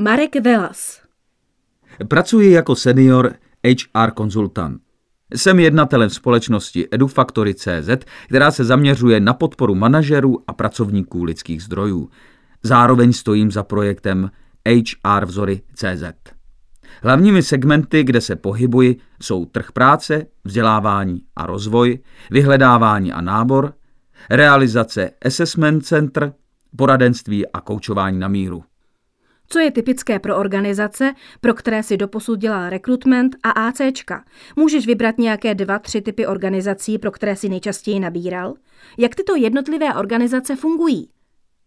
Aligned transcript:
Marek 0.00 0.36
Velas. 0.44 1.00
Pracuji 2.08 2.50
jako 2.50 2.76
senior 2.76 3.34
HR 3.64 4.10
konzultant. 4.10 4.82
Jsem 5.34 5.60
jednatelem 5.60 6.10
společnosti 6.10 6.88
EduFactory.cz, 6.90 8.04
která 8.26 8.50
se 8.50 8.64
zaměřuje 8.64 9.20
na 9.20 9.34
podporu 9.34 9.74
manažerů 9.74 10.38
a 10.46 10.52
pracovníků 10.52 11.24
lidských 11.24 11.62
zdrojů. 11.62 12.10
Zároveň 12.62 13.12
stojím 13.12 13.50
za 13.50 13.62
projektem 13.62 14.30
HR 14.68 15.24
vzory.cz. 15.24 16.32
Hlavními 17.02 17.42
segmenty, 17.42 18.04
kde 18.04 18.20
se 18.20 18.36
pohybuji, 18.36 18.96
jsou 19.22 19.44
trh 19.44 19.72
práce, 19.72 20.26
vzdělávání 20.44 21.22
a 21.36 21.46
rozvoj, 21.46 21.98
vyhledávání 22.30 23.12
a 23.12 23.20
nábor, 23.20 23.72
realizace 24.30 25.10
assessment 25.24 25.86
center, 25.86 26.32
poradenství 26.76 27.46
a 27.46 27.60
koučování 27.60 28.18
na 28.18 28.28
míru. 28.28 28.64
Co 29.48 29.58
je 29.58 29.70
typické 29.70 30.18
pro 30.18 30.36
organizace, 30.36 31.14
pro 31.40 31.54
které 31.54 31.82
si 31.82 31.96
doposud 31.96 32.38
dělal 32.38 32.70
rekrutment 32.70 33.36
a 33.42 33.50
ACčka? 33.50 34.24
Můžeš 34.56 34.86
vybrat 34.86 35.18
nějaké 35.18 35.54
dva, 35.54 35.78
tři 35.78 36.00
typy 36.00 36.26
organizací, 36.26 36.98
pro 36.98 37.10
které 37.10 37.36
si 37.36 37.48
nejčastěji 37.48 38.00
nabíral? 38.00 38.54
Jak 38.98 39.14
tyto 39.14 39.36
jednotlivé 39.36 39.94
organizace 39.94 40.56
fungují? 40.56 41.08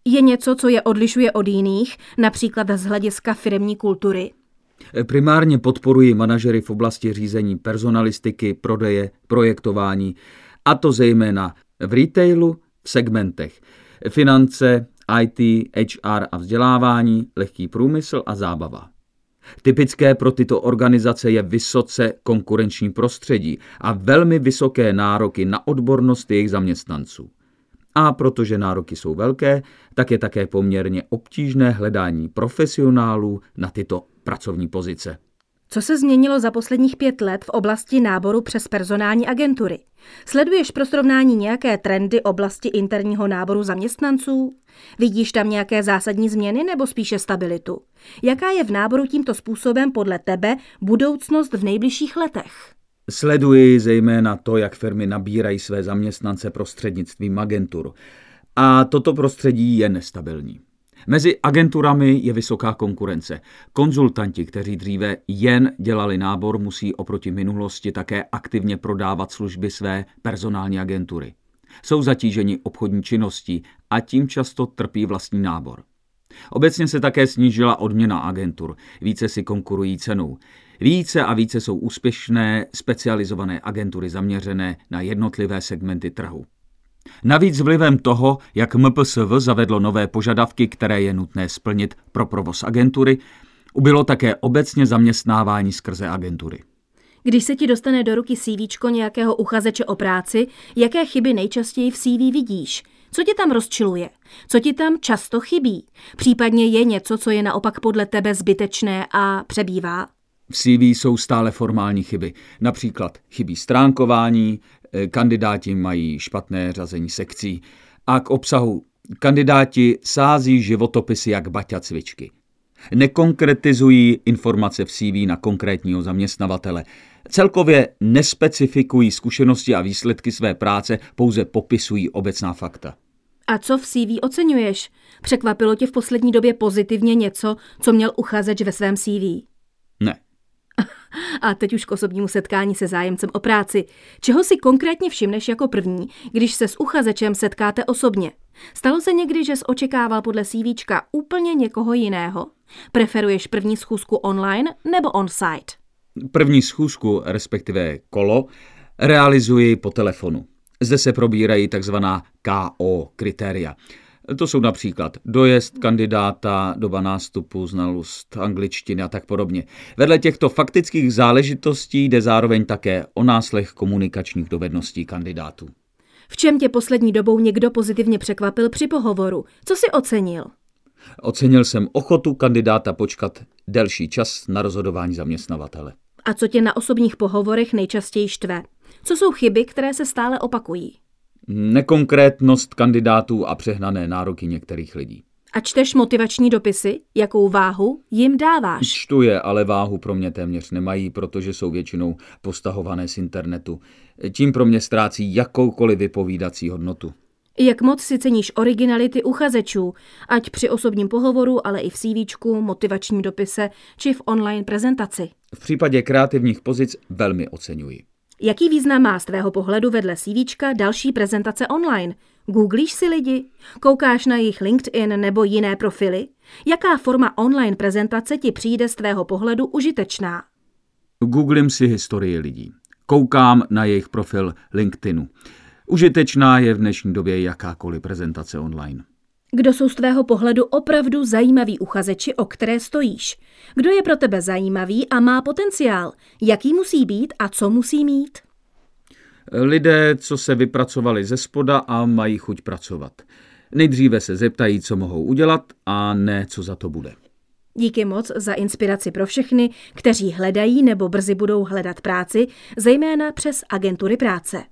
Je 0.05 0.21
něco, 0.21 0.55
co 0.55 0.69
je 0.69 0.81
odlišuje 0.81 1.31
od 1.31 1.47
jiných, 1.47 1.97
například 2.17 2.67
z 2.69 2.85
hlediska 2.85 3.33
firmní 3.33 3.75
kultury? 3.75 4.31
Primárně 5.07 5.57
podporuji 5.57 6.13
manažery 6.13 6.61
v 6.61 6.69
oblasti 6.69 7.13
řízení 7.13 7.55
personalistiky, 7.55 8.53
prodeje, 8.53 9.11
projektování, 9.27 10.15
a 10.65 10.75
to 10.75 10.91
zejména 10.91 11.55
v 11.79 11.93
retailu, 11.93 12.59
v 12.83 12.89
segmentech 12.89 13.61
finance, 14.09 14.87
IT, 15.21 15.39
HR 15.77 16.25
a 16.31 16.37
vzdělávání, 16.37 17.27
lehký 17.35 17.67
průmysl 17.67 18.23
a 18.25 18.35
zábava. 18.35 18.89
Typické 19.61 20.15
pro 20.15 20.31
tyto 20.31 20.61
organizace 20.61 21.31
je 21.31 21.41
vysoce 21.41 22.13
konkurenční 22.23 22.89
prostředí 22.89 23.59
a 23.81 23.93
velmi 23.93 24.39
vysoké 24.39 24.93
nároky 24.93 25.45
na 25.45 25.67
odbornost 25.67 26.31
jejich 26.31 26.49
zaměstnanců. 26.49 27.29
A 27.95 28.13
protože 28.13 28.57
nároky 28.57 28.95
jsou 28.95 29.15
velké, 29.15 29.63
tak 29.93 30.11
je 30.11 30.17
také 30.17 30.47
poměrně 30.47 31.03
obtížné 31.09 31.71
hledání 31.71 32.29
profesionálů 32.29 33.41
na 33.57 33.69
tyto 33.69 34.05
pracovní 34.23 34.67
pozice. 34.67 35.17
Co 35.73 35.81
se 35.81 35.97
změnilo 35.97 36.39
za 36.39 36.51
posledních 36.51 36.97
pět 36.97 37.21
let 37.21 37.45
v 37.45 37.49
oblasti 37.49 37.99
náboru 37.99 38.41
přes 38.41 38.67
personální 38.67 39.27
agentury? 39.27 39.79
Sleduješ 40.25 40.71
pro 40.71 40.85
srovnání 40.85 41.35
nějaké 41.35 41.77
trendy 41.77 42.21
oblasti 42.21 42.69
interního 42.69 43.27
náboru 43.27 43.63
zaměstnanců? 43.63 44.55
Vidíš 44.99 45.31
tam 45.31 45.49
nějaké 45.49 45.83
zásadní 45.83 46.29
změny 46.29 46.63
nebo 46.63 46.87
spíše 46.87 47.19
stabilitu? 47.19 47.81
Jaká 48.23 48.49
je 48.51 48.63
v 48.63 48.71
náboru 48.71 49.05
tímto 49.05 49.33
způsobem 49.33 49.91
podle 49.91 50.19
tebe 50.19 50.55
budoucnost 50.81 51.53
v 51.53 51.63
nejbližších 51.63 52.17
letech? 52.17 52.51
Sleduji 53.09 53.79
zejména 53.79 54.35
to, 54.35 54.57
jak 54.57 54.75
firmy 54.75 55.07
nabírají 55.07 55.59
své 55.59 55.83
zaměstnance 55.83 56.49
prostřednictvím 56.49 57.39
agentur. 57.39 57.93
A 58.55 58.85
toto 58.85 59.13
prostředí 59.13 59.77
je 59.77 59.89
nestabilní. 59.89 60.59
Mezi 61.07 61.39
agenturami 61.43 62.19
je 62.23 62.33
vysoká 62.33 62.73
konkurence. 62.73 63.41
Konzultanti, 63.73 64.45
kteří 64.45 64.75
dříve 64.75 65.17
jen 65.27 65.71
dělali 65.79 66.17
nábor, 66.17 66.59
musí 66.59 66.95
oproti 66.95 67.31
minulosti 67.31 67.91
také 67.91 68.23
aktivně 68.31 68.77
prodávat 68.77 69.31
služby 69.31 69.71
své 69.71 70.05
personální 70.21 70.79
agentury. 70.79 71.33
Jsou 71.83 72.01
zatíženi 72.01 72.59
obchodní 72.63 73.03
činností 73.03 73.63
a 73.89 73.99
tím 73.99 74.27
často 74.27 74.65
trpí 74.65 75.05
vlastní 75.05 75.41
nábor. 75.41 75.83
Obecně 76.49 76.87
se 76.87 76.99
také 76.99 77.27
snížila 77.27 77.79
odměna 77.79 78.19
agentur, 78.19 78.75
více 79.01 79.29
si 79.29 79.43
konkurují 79.43 79.97
cenou. 79.97 80.37
Více 80.79 81.23
a 81.23 81.33
více 81.33 81.61
jsou 81.61 81.75
úspěšné 81.75 82.65
specializované 82.75 83.59
agentury 83.63 84.09
zaměřené 84.09 84.77
na 84.91 85.01
jednotlivé 85.01 85.61
segmenty 85.61 86.11
trhu. 86.11 86.45
Navíc 87.23 87.61
vlivem 87.61 87.97
toho, 87.97 88.37
jak 88.55 88.75
MPSV 88.75 89.31
zavedlo 89.37 89.79
nové 89.79 90.07
požadavky, 90.07 90.67
které 90.67 91.01
je 91.01 91.13
nutné 91.13 91.49
splnit 91.49 91.95
pro 92.11 92.25
provoz 92.25 92.63
agentury, 92.63 93.17
ubylo 93.73 94.03
také 94.03 94.35
obecně 94.35 94.85
zaměstnávání 94.85 95.71
skrze 95.71 96.09
agentury. 96.09 96.63
Když 97.23 97.43
se 97.43 97.55
ti 97.55 97.67
dostane 97.67 98.03
do 98.03 98.15
ruky 98.15 98.35
CV 98.35 98.91
nějakého 98.91 99.35
uchazeče 99.35 99.85
o 99.85 99.95
práci, 99.95 100.47
jaké 100.75 101.05
chyby 101.05 101.33
nejčastěji 101.33 101.91
v 101.91 101.97
CV 101.97 102.33
vidíš? 102.33 102.83
Co 103.11 103.23
ti 103.23 103.33
tam 103.33 103.51
rozčiluje? 103.51 104.09
Co 104.47 104.59
ti 104.59 104.73
tam 104.73 104.97
často 105.01 105.39
chybí? 105.39 105.85
Případně 106.17 106.65
je 106.65 106.83
něco, 106.83 107.17
co 107.17 107.29
je 107.29 107.43
naopak 107.43 107.79
podle 107.79 108.05
tebe 108.05 108.35
zbytečné 108.35 109.07
a 109.13 109.43
přebývá? 109.47 110.07
V 110.51 110.55
CV 110.55 110.81
jsou 110.81 111.17
stále 111.17 111.51
formální 111.51 112.03
chyby. 112.03 112.33
Například 112.61 113.17
chybí 113.31 113.55
stránkování, 113.55 114.59
kandidáti 115.11 115.75
mají 115.75 116.19
špatné 116.19 116.73
řazení 116.73 117.09
sekcí 117.09 117.61
a 118.07 118.19
k 118.19 118.29
obsahu 118.29 118.85
kandidáti 119.19 119.99
sází 120.03 120.61
životopisy 120.61 121.31
jak 121.31 121.47
baťa 121.47 121.79
cvičky. 121.79 122.31
Nekonkretizují 122.95 124.19
informace 124.25 124.85
v 124.85 124.91
CV 124.91 125.27
na 125.27 125.37
konkrétního 125.37 126.01
zaměstnavatele. 126.01 126.83
Celkově 127.29 127.89
nespecifikují 127.99 129.11
zkušenosti 129.11 129.75
a 129.75 129.81
výsledky 129.81 130.31
své 130.31 130.55
práce, 130.55 130.99
pouze 131.15 131.45
popisují 131.45 132.09
obecná 132.09 132.53
fakta. 132.53 132.95
A 133.47 133.57
co 133.57 133.77
v 133.77 133.85
CV 133.85 134.19
oceňuješ? 134.21 134.89
Překvapilo 135.21 135.75
tě 135.75 135.87
v 135.87 135.91
poslední 135.91 136.31
době 136.31 136.53
pozitivně 136.53 137.15
něco, 137.15 137.55
co 137.81 137.93
měl 137.93 138.11
uchazeč 138.15 138.61
ve 138.61 138.71
svém 138.71 138.97
CV? 138.97 139.50
A 141.41 141.53
teď 141.53 141.73
už 141.73 141.85
k 141.85 141.91
osobnímu 141.91 142.27
setkání 142.27 142.75
se 142.75 142.87
zájemcem 142.87 143.29
o 143.33 143.39
práci. 143.39 143.85
Čeho 144.21 144.43
si 144.43 144.57
konkrétně 144.57 145.09
všimneš 145.09 145.47
jako 145.47 145.67
první, 145.67 146.07
když 146.31 146.53
se 146.53 146.67
s 146.67 146.79
uchazečem 146.79 147.35
setkáte 147.35 147.85
osobně? 147.85 148.31
Stalo 148.73 149.01
se 149.01 149.13
někdy, 149.13 149.45
že 149.45 149.55
jsi 149.55 149.63
očekával 149.65 150.21
podle 150.21 150.45
CVčka 150.45 151.01
úplně 151.11 151.53
někoho 151.55 151.93
jiného? 151.93 152.47
Preferuješ 152.91 153.47
první 153.47 153.77
schůzku 153.77 154.15
online 154.15 154.75
nebo 154.91 155.11
on-site? 155.11 155.73
První 156.31 156.61
schůzku, 156.61 157.21
respektive 157.25 157.97
kolo, 158.09 158.45
realizuji 158.99 159.75
po 159.75 159.89
telefonu. 159.89 160.45
Zde 160.81 160.97
se 160.97 161.13
probírají 161.13 161.67
takzvaná 161.67 162.23
KO 162.41 163.11
kritéria. 163.15 163.75
To 164.37 164.47
jsou 164.47 164.59
například 164.59 165.17
dojezd 165.25 165.77
kandidáta, 165.77 166.75
doba 166.77 167.01
nástupu, 167.01 167.67
znalost 167.67 168.37
angličtiny 168.37 169.03
a 169.03 169.07
tak 169.07 169.25
podobně. 169.25 169.63
Vedle 169.97 170.19
těchto 170.19 170.49
faktických 170.49 171.13
záležitostí 171.13 172.05
jde 172.05 172.21
zároveň 172.21 172.65
také 172.65 173.05
o 173.13 173.23
náslech 173.23 173.71
komunikačních 173.71 174.49
dovedností 174.49 175.05
kandidátů. 175.05 175.67
V 176.29 176.37
čem 176.37 176.59
tě 176.59 176.69
poslední 176.69 177.11
dobou 177.11 177.39
někdo 177.39 177.71
pozitivně 177.71 178.19
překvapil 178.19 178.69
při 178.69 178.87
pohovoru? 178.87 179.45
Co 179.65 179.75
si 179.75 179.91
ocenil? 179.91 180.45
Ocenil 181.21 181.65
jsem 181.65 181.87
ochotu 181.91 182.33
kandidáta 182.33 182.93
počkat 182.93 183.43
delší 183.67 184.09
čas 184.09 184.47
na 184.47 184.61
rozhodování 184.61 185.15
zaměstnavatele. 185.15 185.93
A 186.25 186.33
co 186.33 186.47
tě 186.47 186.61
na 186.61 186.77
osobních 186.77 187.17
pohovorech 187.17 187.73
nejčastěji 187.73 188.27
štve? 188.27 188.63
Co 189.03 189.15
jsou 189.15 189.31
chyby, 189.31 189.65
které 189.65 189.93
se 189.93 190.05
stále 190.05 190.39
opakují? 190.39 190.97
Nekonkrétnost 191.53 192.73
kandidátů 192.73 193.45
a 193.45 193.55
přehnané 193.55 194.07
nároky 194.07 194.47
některých 194.47 194.95
lidí. 194.95 195.23
A 195.53 195.59
čteš 195.59 195.93
motivační 195.93 196.49
dopisy? 196.49 196.99
Jakou 197.15 197.49
váhu 197.49 198.01
jim 198.11 198.37
dáváš? 198.37 198.87
Čtu 198.87 199.21
je, 199.21 199.41
ale 199.41 199.63
váhu 199.63 199.97
pro 199.97 200.15
mě 200.15 200.31
téměř 200.31 200.71
nemají, 200.71 201.09
protože 201.09 201.53
jsou 201.53 201.71
většinou 201.71 202.15
postahované 202.41 203.07
z 203.07 203.17
internetu. 203.17 203.79
Tím 204.31 204.51
pro 204.51 204.65
mě 204.65 204.81
ztrácí 204.81 205.35
jakoukoliv 205.35 205.99
vypovídací 205.99 206.69
hodnotu. 206.69 207.13
Jak 207.59 207.81
moc 207.81 208.01
si 208.01 208.19
ceníš 208.19 208.51
originality 208.55 209.23
uchazečů, 209.23 209.93
ať 210.29 210.49
při 210.49 210.69
osobním 210.69 211.07
pohovoru, 211.07 211.67
ale 211.67 211.79
i 211.81 211.89
v 211.89 211.93
CVčku, 211.93 212.61
motivačním 212.61 213.21
dopise 213.21 213.69
či 213.97 214.13
v 214.13 214.21
online 214.25 214.63
prezentaci? 214.63 215.29
V 215.55 215.59
případě 215.59 216.01
kreativních 216.01 216.61
pozic 216.61 216.95
velmi 217.09 217.47
oceňuji. 217.47 218.03
Jaký 218.43 218.69
význam 218.69 219.01
má 219.01 219.19
z 219.19 219.25
tvého 219.25 219.51
pohledu 219.51 219.89
vedle 219.89 220.15
CVčka 220.15 220.73
další 220.73 221.11
prezentace 221.11 221.67
online? 221.67 222.15
Googlíš 222.45 222.91
si 222.91 223.07
lidi? 223.07 223.45
Koukáš 223.79 224.25
na 224.25 224.35
jejich 224.37 224.61
LinkedIn 224.61 225.19
nebo 225.19 225.43
jiné 225.43 225.75
profily? 225.75 226.27
Jaká 226.67 226.97
forma 226.97 227.37
online 227.37 227.75
prezentace 227.75 228.37
ti 228.37 228.51
přijde 228.51 228.87
z 228.87 228.95
tvého 228.95 229.25
pohledu 229.25 229.65
užitečná? 229.65 230.43
Googlím 231.23 231.69
si 231.69 231.87
historii 231.87 232.39
lidí. 232.39 232.71
Koukám 233.05 233.63
na 233.69 233.85
jejich 233.85 234.09
profil 234.09 234.53
LinkedInu. 234.73 235.27
Užitečná 235.87 236.59
je 236.59 236.73
v 236.73 236.77
dnešní 236.77 237.13
době 237.13 237.41
jakákoliv 237.41 238.01
prezentace 238.01 238.59
online. 238.59 239.03
Kdo 239.55 239.73
jsou 239.73 239.89
z 239.89 239.95
tvého 239.95 240.23
pohledu 240.23 240.65
opravdu 240.65 241.25
zajímaví 241.25 241.79
uchazeči, 241.79 242.35
o 242.35 242.45
které 242.45 242.79
stojíš? 242.79 243.39
Kdo 243.75 243.89
je 243.89 244.01
pro 244.01 244.15
tebe 244.15 244.41
zajímavý 244.41 245.09
a 245.09 245.19
má 245.19 245.41
potenciál? 245.41 246.11
Jaký 246.41 246.73
musí 246.73 247.05
být 247.05 247.33
a 247.39 247.49
co 247.49 247.69
musí 247.69 248.05
mít? 248.05 248.37
Lidé, 249.51 250.15
co 250.15 250.37
se 250.37 250.55
vypracovali 250.55 251.25
ze 251.25 251.37
spoda 251.37 251.77
a 251.77 252.05
mají 252.05 252.37
chuť 252.37 252.61
pracovat. 252.61 253.11
Nejdříve 253.71 254.19
se 254.19 254.35
zeptají, 254.35 254.81
co 254.81 254.95
mohou 254.95 255.23
udělat 255.23 255.73
a 255.85 256.13
ne, 256.13 256.45
co 256.49 256.63
za 256.63 256.75
to 256.75 256.89
bude. 256.89 257.13
Díky 257.73 258.05
moc 258.05 258.31
za 258.35 258.53
inspiraci 258.53 259.11
pro 259.11 259.25
všechny, 259.25 259.69
kteří 259.93 260.31
hledají 260.31 260.83
nebo 260.83 261.09
brzy 261.09 261.35
budou 261.35 261.63
hledat 261.63 262.01
práci, 262.01 262.47
zejména 262.77 263.31
přes 263.31 263.63
agentury 263.69 264.17
práce. 264.17 264.63